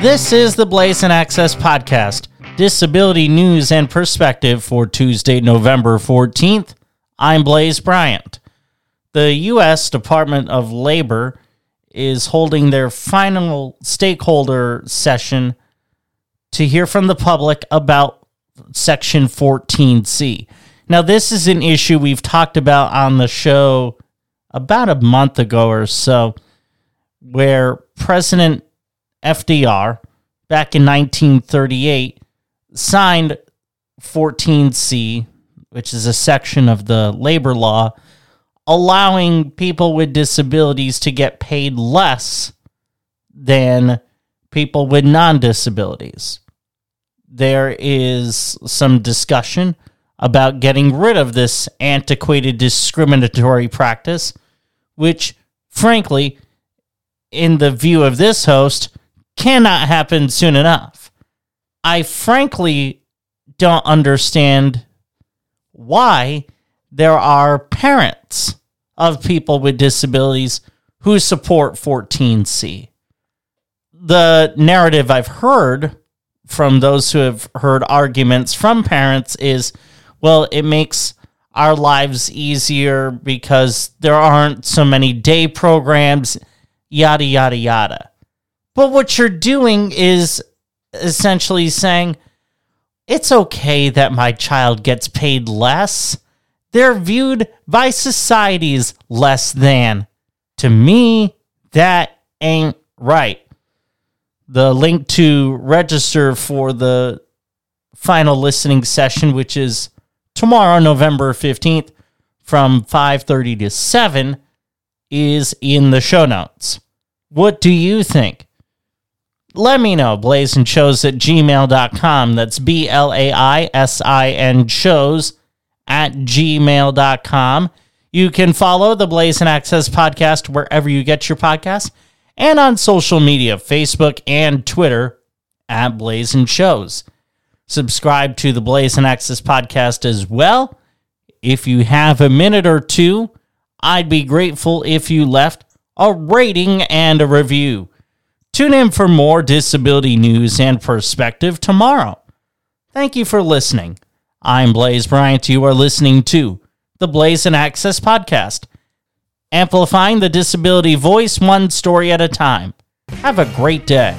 This 0.00 0.32
is 0.32 0.54
the 0.54 0.64
Blaisin' 0.64 1.10
Access 1.10 1.56
Podcast, 1.56 2.28
disability 2.56 3.26
news 3.26 3.72
and 3.72 3.90
perspective 3.90 4.62
for 4.62 4.86
Tuesday, 4.86 5.40
November 5.40 5.98
14th. 5.98 6.74
I'm 7.18 7.42
Blaise 7.42 7.80
Bryant. 7.80 8.38
The 9.12 9.32
U.S. 9.32 9.90
Department 9.90 10.50
of 10.50 10.70
Labor 10.70 11.40
is 11.90 12.26
holding 12.26 12.70
their 12.70 12.90
final 12.90 13.76
stakeholder 13.82 14.84
session 14.86 15.56
to 16.52 16.64
hear 16.64 16.86
from 16.86 17.08
the 17.08 17.16
public 17.16 17.64
about 17.72 18.24
Section 18.72 19.24
14C. 19.24 20.46
Now, 20.88 21.02
this 21.02 21.32
is 21.32 21.48
an 21.48 21.60
issue 21.60 21.98
we've 21.98 22.22
talked 22.22 22.56
about 22.56 22.92
on 22.92 23.18
the 23.18 23.26
show 23.26 23.98
about 24.52 24.88
a 24.90 25.00
month 25.00 25.40
ago 25.40 25.68
or 25.68 25.86
so, 25.86 26.36
where 27.20 27.78
President 27.96 28.62
FDR 29.24 29.98
back 30.48 30.74
in 30.74 30.84
1938 30.84 32.20
signed 32.74 33.38
14C, 34.00 35.26
which 35.70 35.92
is 35.92 36.06
a 36.06 36.12
section 36.12 36.68
of 36.68 36.86
the 36.86 37.12
labor 37.12 37.54
law 37.54 37.94
allowing 38.68 39.50
people 39.50 39.94
with 39.94 40.12
disabilities 40.12 41.00
to 41.00 41.10
get 41.10 41.40
paid 41.40 41.74
less 41.74 42.52
than 43.34 43.98
people 44.50 44.86
with 44.86 45.04
non 45.04 45.40
disabilities. 45.40 46.40
There 47.26 47.74
is 47.78 48.58
some 48.66 49.00
discussion 49.00 49.74
about 50.18 50.60
getting 50.60 50.94
rid 50.96 51.16
of 51.16 51.32
this 51.32 51.68
antiquated 51.80 52.58
discriminatory 52.58 53.68
practice, 53.68 54.34
which, 54.96 55.34
frankly, 55.70 56.38
in 57.30 57.58
the 57.58 57.70
view 57.70 58.02
of 58.02 58.18
this 58.18 58.44
host, 58.44 58.97
cannot 59.38 59.88
happen 59.88 60.28
soon 60.28 60.56
enough. 60.56 61.10
I 61.82 62.02
frankly 62.02 63.02
don't 63.56 63.86
understand 63.86 64.84
why 65.72 66.44
there 66.90 67.18
are 67.18 67.58
parents 67.58 68.56
of 68.96 69.22
people 69.22 69.60
with 69.60 69.78
disabilities 69.78 70.60
who 71.02 71.18
support 71.18 71.74
14C. 71.74 72.88
The 73.94 74.52
narrative 74.56 75.10
I've 75.10 75.26
heard 75.28 75.96
from 76.46 76.80
those 76.80 77.12
who 77.12 77.20
have 77.20 77.48
heard 77.54 77.84
arguments 77.88 78.54
from 78.54 78.82
parents 78.82 79.36
is 79.36 79.72
well, 80.20 80.48
it 80.50 80.62
makes 80.62 81.14
our 81.54 81.76
lives 81.76 82.30
easier 82.32 83.12
because 83.12 83.90
there 84.00 84.14
aren't 84.14 84.64
so 84.64 84.84
many 84.84 85.12
day 85.12 85.46
programs, 85.46 86.36
yada, 86.88 87.24
yada, 87.24 87.56
yada. 87.56 88.07
But 88.78 88.92
what 88.92 89.18
you're 89.18 89.28
doing 89.28 89.90
is 89.90 90.40
essentially 90.92 91.68
saying, 91.68 92.16
it's 93.08 93.32
okay 93.32 93.88
that 93.88 94.12
my 94.12 94.30
child 94.30 94.84
gets 94.84 95.08
paid 95.08 95.48
less 95.48 96.16
they're 96.70 96.94
viewed 96.94 97.48
by 97.66 97.90
societies 97.90 98.94
less 99.08 99.52
than. 99.52 100.06
To 100.58 100.70
me, 100.70 101.34
that 101.72 102.18
ain't 102.40 102.76
right. 102.98 103.40
The 104.46 104.72
link 104.72 105.08
to 105.08 105.56
register 105.56 106.36
for 106.36 106.72
the 106.72 107.20
final 107.96 108.36
listening 108.36 108.84
session, 108.84 109.34
which 109.34 109.56
is 109.56 109.90
tomorrow, 110.34 110.78
November 110.78 111.32
15th, 111.32 111.90
from 112.44 112.84
5:30 112.84 113.58
to 113.58 113.70
7, 113.70 114.36
is 115.10 115.56
in 115.60 115.90
the 115.90 116.00
show 116.00 116.26
notes. 116.26 116.80
What 117.28 117.60
do 117.60 117.70
you 117.70 118.04
think? 118.04 118.47
Let 119.58 119.80
me 119.80 119.96
know. 119.96 120.16
Blaisin 120.16 120.64
shows 120.64 121.04
at 121.04 121.14
gmail.com. 121.14 122.36
That's 122.36 122.60
B 122.60 122.88
L 122.88 123.12
A 123.12 123.32
I 123.32 123.68
S 123.74 124.00
I 124.00 124.30
N 124.30 124.68
shows 124.68 125.32
at 125.88 126.12
gmail.com. 126.12 127.70
You 128.12 128.30
can 128.30 128.52
follow 128.52 128.94
the 128.94 129.08
Blaisin' 129.08 129.48
Access 129.48 129.88
podcast 129.88 130.48
wherever 130.48 130.88
you 130.88 131.02
get 131.02 131.28
your 131.28 131.34
podcasts 131.34 131.90
and 132.36 132.60
on 132.60 132.76
social 132.76 133.18
media, 133.18 133.56
Facebook 133.56 134.20
and 134.28 134.64
Twitter 134.64 135.18
at 135.68 135.98
Blaisin 135.98 136.48
Shows. 136.48 137.02
Subscribe 137.66 138.36
to 138.36 138.52
the 138.52 138.62
Blaisin' 138.62 139.04
Access 139.04 139.40
podcast 139.40 140.04
as 140.04 140.24
well. 140.30 140.78
If 141.42 141.66
you 141.66 141.82
have 141.82 142.20
a 142.20 142.30
minute 142.30 142.64
or 142.64 142.78
two, 142.78 143.30
I'd 143.80 144.08
be 144.08 144.22
grateful 144.22 144.84
if 144.84 145.10
you 145.10 145.26
left 145.26 145.64
a 145.96 146.12
rating 146.12 146.82
and 146.82 147.20
a 147.20 147.26
review. 147.26 147.88
Tune 148.58 148.74
in 148.74 148.90
for 148.90 149.06
more 149.06 149.40
disability 149.40 150.16
news 150.16 150.58
and 150.58 150.80
perspective 150.80 151.60
tomorrow. 151.60 152.20
Thank 152.90 153.14
you 153.14 153.24
for 153.24 153.40
listening. 153.40 154.00
I'm 154.42 154.72
Blaise 154.72 155.06
Bryant. 155.06 155.48
You 155.48 155.62
are 155.62 155.72
listening 155.72 156.24
to 156.24 156.60
the 156.98 157.06
Blaisin' 157.06 157.54
Access 157.54 158.00
Podcast, 158.00 158.66
amplifying 159.52 160.18
the 160.18 160.28
disability 160.28 160.96
voice 160.96 161.38
one 161.38 161.70
story 161.70 162.10
at 162.10 162.20
a 162.20 162.26
time. 162.26 162.74
Have 163.22 163.38
a 163.38 163.44
great 163.54 163.86
day. 163.86 164.16